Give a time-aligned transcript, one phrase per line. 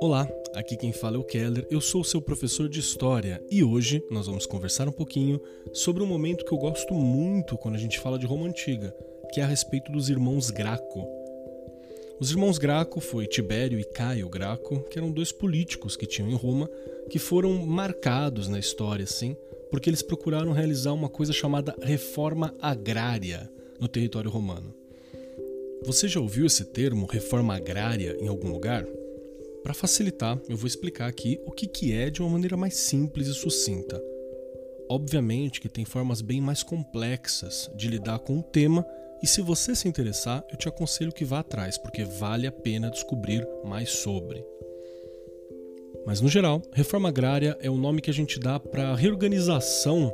[0.00, 4.02] Olá, aqui quem fala é o Keller, eu sou seu professor de História e hoje
[4.10, 5.40] nós vamos conversar um pouquinho
[5.72, 8.96] sobre um momento que eu gosto muito quando a gente fala de Roma Antiga,
[9.32, 11.06] que é a respeito dos irmãos Graco.
[12.18, 16.34] Os irmãos Graco foi Tibério e Caio Graco, que eram dois políticos que tinham em
[16.34, 16.70] Roma,
[17.10, 19.36] que foram marcados na história, assim,
[19.70, 23.50] porque eles procuraram realizar uma coisa chamada reforma agrária
[23.80, 24.81] no território romano.
[25.84, 28.86] Você já ouviu esse termo, reforma agrária, em algum lugar?
[29.64, 33.26] Para facilitar, eu vou explicar aqui o que, que é de uma maneira mais simples
[33.26, 34.00] e sucinta.
[34.88, 38.86] Obviamente que tem formas bem mais complexas de lidar com o tema,
[39.20, 42.90] e se você se interessar, eu te aconselho que vá atrás, porque vale a pena
[42.90, 44.44] descobrir mais sobre.
[46.06, 50.12] Mas no geral, reforma agrária é o nome que a gente dá para a reorganização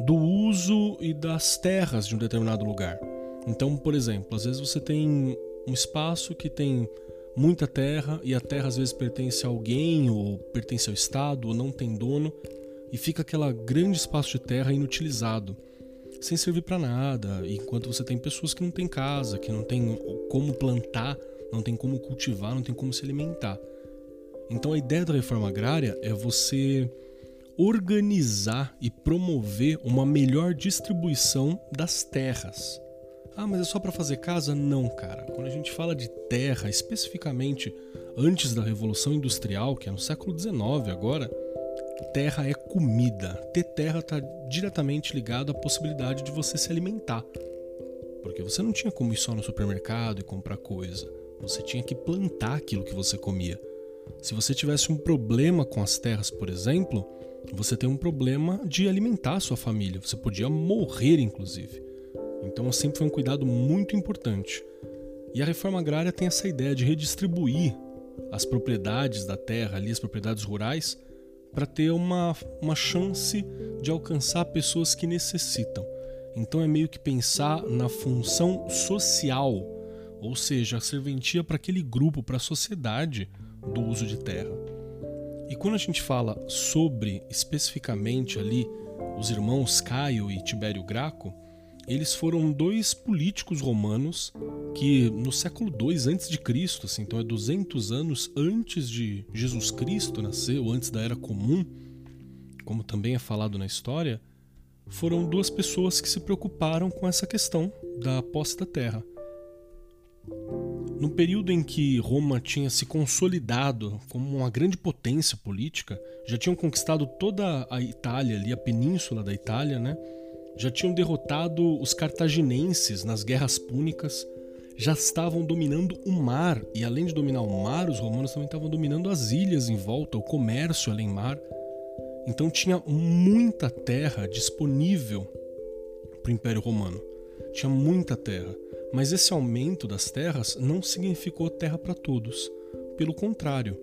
[0.00, 2.98] do uso e das terras de um determinado lugar.
[3.46, 6.88] Então, por exemplo, às vezes você tem um espaço que tem
[7.36, 11.54] muita terra e a terra às vezes pertence a alguém ou pertence ao Estado ou
[11.54, 12.32] não tem dono
[12.92, 15.56] e fica aquela grande espaço de terra inutilizado,
[16.20, 19.98] sem servir para nada, enquanto você tem pessoas que não têm casa, que não tem
[20.30, 21.18] como plantar,
[21.52, 23.58] não tem como cultivar, não tem como se alimentar.
[24.48, 26.88] Então a ideia da reforma agrária é você
[27.56, 32.80] organizar e promover uma melhor distribuição das terras
[33.36, 34.54] ah, mas é só para fazer casa?
[34.54, 35.26] Não, cara.
[35.32, 37.74] Quando a gente fala de terra, especificamente
[38.16, 40.54] antes da Revolução Industrial, que é no século XIX
[40.88, 41.30] agora,
[42.12, 43.34] terra é comida.
[43.52, 47.24] Ter terra está diretamente ligado à possibilidade de você se alimentar.
[48.22, 51.12] Porque você não tinha como ir só no supermercado e comprar coisa.
[51.40, 53.60] Você tinha que plantar aquilo que você comia.
[54.22, 57.04] Se você tivesse um problema com as terras, por exemplo,
[57.52, 60.00] você tem um problema de alimentar a sua família.
[60.00, 61.82] Você podia morrer, inclusive.
[62.44, 64.64] Então sempre foi um cuidado muito importante.
[65.34, 67.76] E a reforma agrária tem essa ideia de redistribuir
[68.30, 70.98] as propriedades da terra, ali, as propriedades rurais,
[71.52, 73.44] para ter uma, uma chance
[73.80, 75.84] de alcançar pessoas que necessitam.
[76.36, 79.54] Então é meio que pensar na função social,
[80.20, 83.28] ou seja, a serventia para aquele grupo, para a sociedade
[83.72, 84.50] do uso de terra.
[85.48, 88.66] E quando a gente fala sobre especificamente ali
[89.16, 91.32] os irmãos Caio e Tibério Graco,
[91.86, 94.32] eles foram dois políticos romanos
[94.74, 99.70] que no século II antes de Cristo, assim, então é 200 anos antes de Jesus
[99.70, 101.64] Cristo nascer, ou antes da era comum,
[102.64, 104.20] como também é falado na história,
[104.86, 109.02] foram duas pessoas que se preocuparam com essa questão da posse da terra.
[110.98, 116.56] No período em que Roma tinha se consolidado como uma grande potência política, já tinham
[116.56, 119.96] conquistado toda a Itália ali, a península da Itália, né?
[120.56, 124.26] Já tinham derrotado os cartaginenses nas guerras púnicas,
[124.76, 128.68] já estavam dominando o mar, e além de dominar o mar, os romanos também estavam
[128.68, 131.40] dominando as ilhas em volta, o comércio além mar.
[132.26, 135.26] Então tinha muita terra disponível
[136.22, 137.00] para o Império Romano.
[137.52, 138.54] Tinha muita terra,
[138.92, 142.50] mas esse aumento das terras não significou terra para todos.
[142.96, 143.76] Pelo contrário,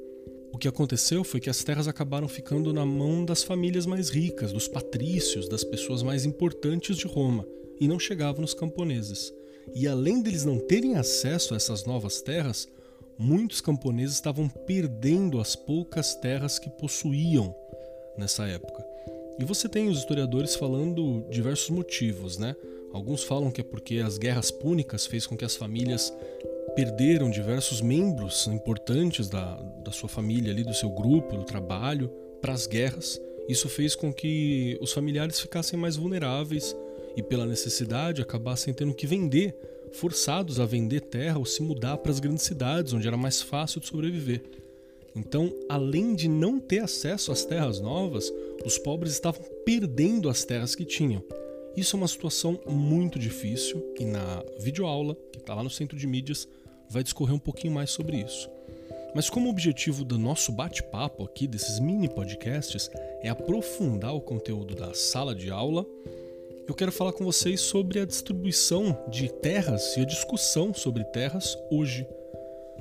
[0.54, 4.52] o que aconteceu foi que as terras acabaram ficando na mão das famílias mais ricas,
[4.52, 7.48] dos patrícios, das pessoas mais importantes de Roma,
[7.80, 9.34] e não chegavam nos camponeses.
[9.74, 12.68] E além deles não terem acesso a essas novas terras,
[13.18, 17.56] muitos camponeses estavam perdendo as poucas terras que possuíam
[18.18, 18.91] nessa época.
[19.40, 22.56] E você tem os historiadores falando diversos motivos, né?
[22.94, 26.14] Alguns falam que é porque as guerras púnicas fez com que as famílias
[26.76, 32.10] perderam diversos membros importantes da, da sua família ali, do seu grupo, do trabalho,
[32.42, 33.20] para as guerras.
[33.48, 36.76] Isso fez com que os familiares ficassem mais vulneráveis
[37.16, 39.56] e, pela necessidade, acabassem tendo que vender,
[39.94, 43.82] forçados a vender terra ou se mudar para as grandes cidades, onde era mais fácil
[43.82, 44.42] de sobreviver.
[45.16, 48.32] Então, além de não ter acesso às terras novas,
[48.66, 51.24] os pobres estavam perdendo as terras que tinham.
[51.76, 56.06] Isso é uma situação muito difícil e na videoaula, que está lá no centro de
[56.06, 56.48] mídias,
[56.90, 58.50] vai discorrer um pouquinho mais sobre isso.
[59.16, 62.90] Mas como o objetivo do nosso bate-papo aqui, desses mini podcasts,
[63.22, 65.86] é aprofundar o conteúdo da sala de aula,
[66.68, 71.58] eu quero falar com vocês sobre a distribuição de terras e a discussão sobre terras
[71.70, 72.08] hoje.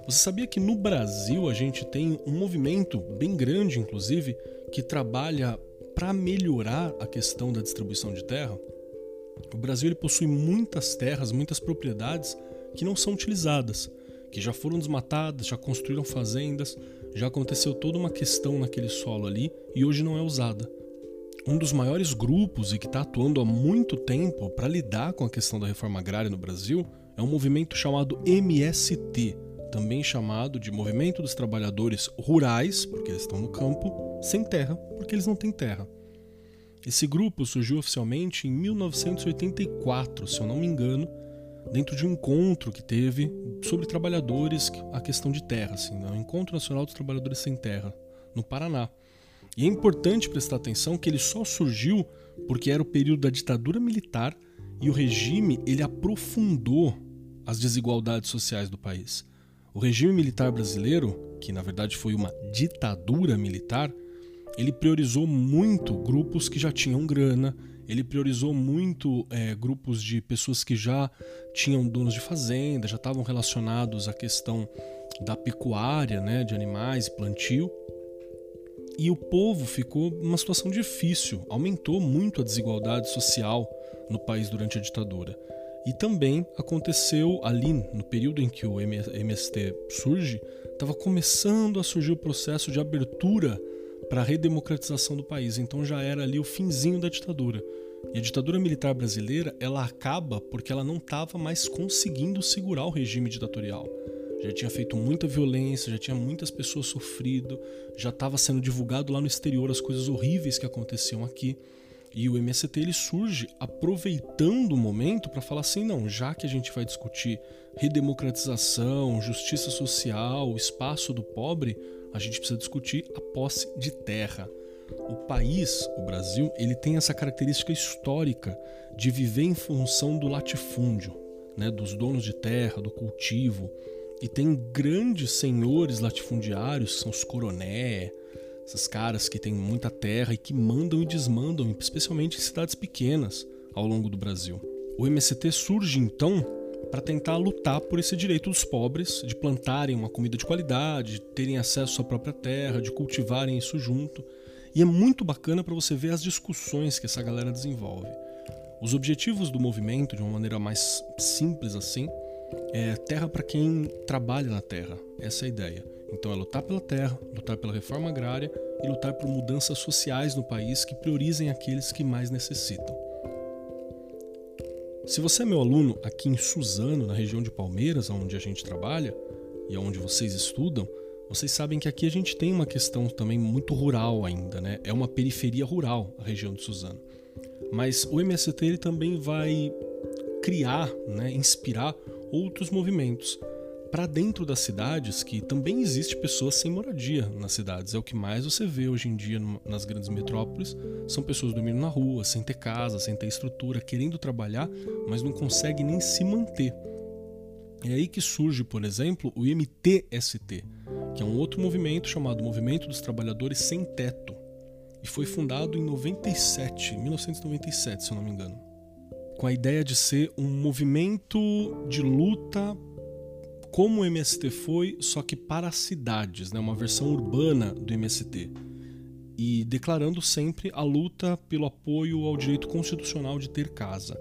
[0.07, 4.37] Você sabia que no Brasil a gente tem um movimento bem grande, inclusive,
[4.71, 5.59] que trabalha
[6.01, 8.59] para melhorar a questão da distribuição de terra?
[9.53, 12.39] O Brasil ele possui muitas terras, muitas propriedades
[12.75, 13.91] que não são utilizadas
[14.33, 16.75] que já foram desmatadas, já construíram fazendas,
[17.15, 20.67] já aconteceu toda uma questão naquele solo ali e hoje não é usada.
[21.47, 25.31] Um dos maiores grupos e que está atuando há muito tempo para lidar com a
[25.31, 29.37] questão da reforma agrária no Brasil é um movimento chamado MST,
[29.71, 35.15] também chamado de Movimento dos Trabalhadores Rurais, porque eles estão no campo, sem terra, porque
[35.15, 35.89] eles não têm terra.
[36.87, 41.09] Esse grupo surgiu oficialmente em 1984, se eu não me engano,
[41.73, 43.31] dentro de um encontro que teve
[43.63, 46.11] sobre trabalhadores, a questão de terra, assim, né?
[46.11, 47.95] o Encontro Nacional dos Trabalhadores Sem Terra,
[48.35, 48.89] no Paraná.
[49.57, 52.05] E é importante prestar atenção que ele só surgiu
[52.49, 54.37] porque era o período da ditadura militar
[54.81, 56.97] e o regime ele aprofundou
[57.45, 59.29] as desigualdades sociais do país.
[59.73, 63.93] O regime militar brasileiro, que na verdade foi uma ditadura militar,
[64.59, 67.57] ele priorizou muito grupos que já tinham grana,
[67.89, 71.11] ele priorizou muito é, grupos de pessoas que já
[71.55, 74.69] tinham donos de fazenda, já estavam relacionados à questão
[75.21, 77.71] da pecuária, né, de animais, plantio.
[78.99, 83.69] E o povo ficou numa situação difícil, aumentou muito a desigualdade social
[84.11, 85.39] no país durante a ditadura.
[85.87, 90.41] E também aconteceu ali, no período em que o MST surge,
[90.73, 93.61] estava começando a surgir o processo de abertura
[94.09, 95.59] para a redemocratização do país.
[95.59, 97.63] Então já era ali o finzinho da ditadura.
[98.13, 102.91] E a ditadura militar brasileira, ela acaba porque ela não estava mais conseguindo segurar o
[102.91, 103.89] regime ditatorial.
[104.43, 107.61] Já tinha feito muita violência, já tinha muitas pessoas sofrido,
[107.97, 111.57] já estava sendo divulgado lá no exterior as coisas horríveis que aconteciam aqui.
[112.15, 116.49] E o MST ele surge aproveitando o momento para falar assim: não, já que a
[116.49, 117.41] gente vai discutir
[117.77, 121.77] redemocratização, justiça social, espaço do pobre,
[122.13, 124.49] a gente precisa discutir a posse de terra.
[125.09, 128.59] O país, o Brasil, ele tem essa característica histórica
[128.97, 131.17] de viver em função do latifúndio,
[131.57, 133.71] né, dos donos de terra, do cultivo.
[134.21, 138.13] E tem grandes senhores latifundiários, que são os coroné,
[138.71, 143.45] esses caras que têm muita terra e que mandam e desmandam, especialmente em cidades pequenas
[143.75, 144.61] ao longo do Brasil.
[144.97, 146.47] O MST surge então
[146.89, 151.21] para tentar lutar por esse direito dos pobres de plantarem uma comida de qualidade, de
[151.21, 154.25] terem acesso à própria terra, de cultivarem isso junto.
[154.73, 158.09] E é muito bacana para você ver as discussões que essa galera desenvolve.
[158.81, 162.09] Os objetivos do movimento, de uma maneira mais simples assim,
[162.73, 164.99] é terra para quem trabalha na terra.
[165.19, 165.85] Essa é a ideia.
[166.13, 168.51] Então é lutar pela terra, lutar pela reforma agrária
[168.83, 172.97] e lutar por mudanças sociais no país que priorizem aqueles que mais necessitam.
[175.07, 178.65] Se você é meu aluno aqui em Suzano, na região de Palmeiras, onde a gente
[178.65, 179.15] trabalha
[179.69, 180.87] e onde vocês estudam,
[181.29, 184.81] vocês sabem que aqui a gente tem uma questão também muito rural ainda, né?
[184.83, 187.01] É uma periferia rural a região de Suzano.
[187.73, 189.73] Mas o MST ele também vai
[190.43, 191.95] criar, né, inspirar
[192.31, 193.39] outros movimentos
[193.91, 197.93] para dentro das cidades, que também existe pessoas sem moradia nas cidades.
[197.93, 200.77] É o que mais você vê hoje em dia nas grandes metrópoles,
[201.09, 204.69] são pessoas dormindo na rua, sem ter casa, sem ter estrutura, querendo trabalhar,
[205.09, 206.73] mas não conseguem nem se manter.
[207.85, 210.65] É aí que surge, por exemplo, o MTST,
[211.15, 214.37] que é um outro movimento chamado Movimento dos Trabalhadores Sem Teto,
[215.03, 218.70] e foi fundado em 97, 1997, se eu não me engano,
[219.41, 221.41] com a ideia de ser um movimento
[221.89, 222.77] de luta
[223.73, 226.61] como o MST foi, só que para as cidades, né?
[226.61, 228.51] uma versão urbana do MST.
[229.39, 234.15] E declarando sempre a luta pelo apoio ao direito constitucional de ter casa.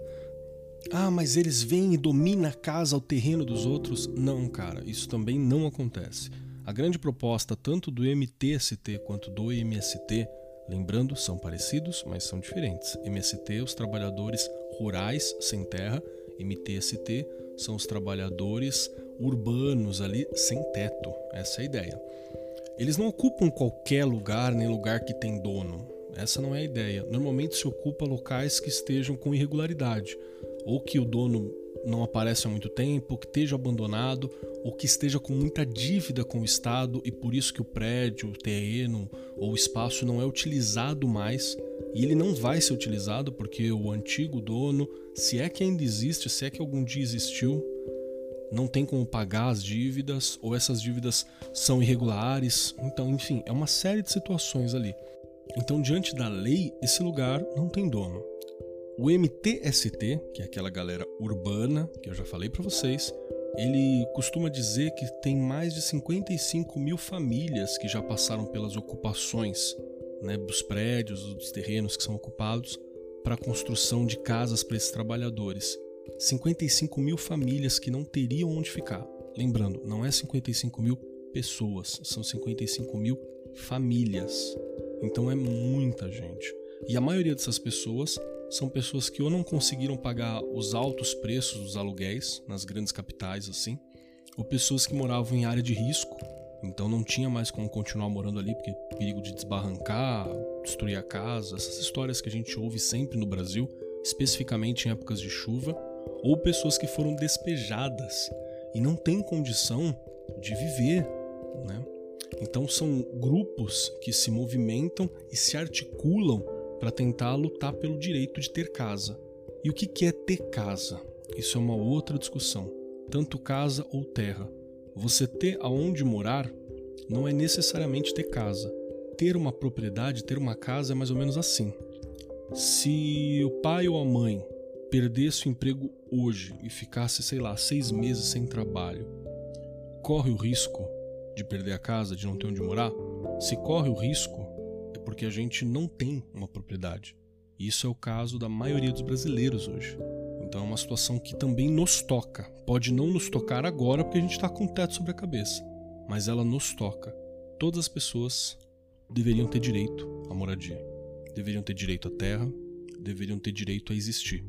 [0.89, 4.07] Ah, mas eles vêm e dominam a casa, o terreno dos outros?
[4.07, 6.29] Não, cara, isso também não acontece.
[6.65, 10.29] A grande proposta tanto do MTST quanto do MST,
[10.69, 12.97] lembrando, são parecidos, mas são diferentes.
[13.03, 14.49] MST, os trabalhadores
[14.79, 16.01] rurais sem terra,
[16.39, 21.13] MTST são os trabalhadores urbanos ali sem teto.
[21.33, 22.01] Essa é a ideia.
[22.77, 25.85] Eles não ocupam qualquer lugar, nem lugar que tem dono.
[26.15, 27.03] Essa não é a ideia.
[27.03, 30.17] Normalmente se ocupa locais que estejam com irregularidade,
[30.65, 31.53] ou que o dono
[31.85, 34.29] não aparece há muito tempo, que esteja abandonado,
[34.63, 38.29] ou que esteja com muita dívida com o Estado e por isso que o prédio,
[38.29, 41.57] o terreno ou o espaço não é utilizado mais.
[41.93, 46.29] E ele não vai ser utilizado porque o antigo dono, se é que ainda existe,
[46.29, 47.63] se é que algum dia existiu,
[48.51, 52.75] não tem como pagar as dívidas ou essas dívidas são irregulares.
[52.81, 54.93] Então, enfim, é uma série de situações ali.
[55.57, 58.23] Então, diante da lei, esse lugar não tem dono.
[59.01, 63.13] O MTST, que é aquela galera urbana que eu já falei para vocês,
[63.55, 69.73] ele costuma dizer que tem mais de 55 mil famílias que já passaram pelas ocupações
[70.21, 72.77] né, dos prédios, dos terrenos que são ocupados
[73.23, 75.79] para a construção de casas para esses trabalhadores.
[76.17, 79.07] 55 mil famílias que não teriam onde ficar.
[79.37, 80.97] Lembrando, não é 55 mil
[81.31, 83.17] pessoas, são 55 mil
[83.55, 84.57] famílias.
[85.01, 86.53] Então é muita gente.
[86.85, 91.61] E a maioria dessas pessoas são pessoas que ou não conseguiram pagar os altos preços
[91.61, 93.77] dos aluguéis nas grandes capitais assim,
[94.37, 96.17] ou pessoas que moravam em área de risco,
[96.63, 100.27] então não tinha mais como continuar morando ali porque perigo de desbarrancar,
[100.63, 103.69] destruir a casa, essas histórias que a gente ouve sempre no Brasil,
[104.03, 105.75] especificamente em épocas de chuva,
[106.21, 108.29] ou pessoas que foram despejadas
[108.73, 109.95] e não têm condição
[110.41, 111.07] de viver,
[111.65, 111.85] né?
[112.41, 116.43] Então são grupos que se movimentam e se articulam
[116.79, 119.19] para tentar lutar pelo direito de ter casa.
[119.63, 120.99] E o que é ter casa?
[121.35, 122.71] Isso é uma outra discussão.
[123.09, 124.49] Tanto casa ou terra.
[124.95, 126.51] Você ter aonde morar
[127.09, 128.73] não é necessariamente ter casa.
[129.17, 131.73] Ter uma propriedade, ter uma casa é mais ou menos assim.
[132.53, 134.45] Se o pai ou a mãe
[134.89, 139.07] perdesse o emprego hoje e ficasse, sei lá, seis meses sem trabalho,
[140.01, 140.87] corre o risco
[141.35, 142.91] de perder a casa, de não ter onde morar?
[143.39, 144.45] Se corre o risco,
[145.09, 147.15] porque a gente não tem uma propriedade.
[147.57, 149.97] Isso é o caso da maioria dos brasileiros hoje.
[150.43, 152.43] Então é uma situação que também nos toca.
[152.63, 155.65] Pode não nos tocar agora porque a gente está com o teto sobre a cabeça,
[156.07, 157.09] mas ela nos toca.
[157.57, 158.55] Todas as pessoas
[159.09, 160.79] deveriam ter direito à moradia,
[161.33, 162.47] deveriam ter direito à terra,
[162.99, 164.45] deveriam ter direito a existir.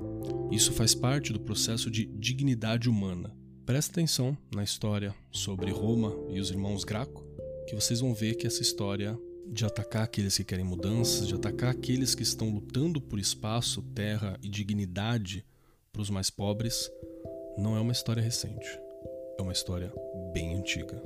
[0.51, 3.35] Isso faz parte do processo de dignidade humana.
[3.65, 7.25] Presta atenção na história sobre Roma e os irmãos Graco,
[7.67, 9.19] que vocês vão ver que essa história
[9.51, 14.39] de atacar aqueles que querem mudanças, de atacar aqueles que estão lutando por espaço, terra
[14.43, 15.45] e dignidade
[15.93, 16.91] para os mais pobres,
[17.59, 18.69] não é uma história recente.
[19.39, 19.93] É uma história
[20.33, 21.03] bem antiga.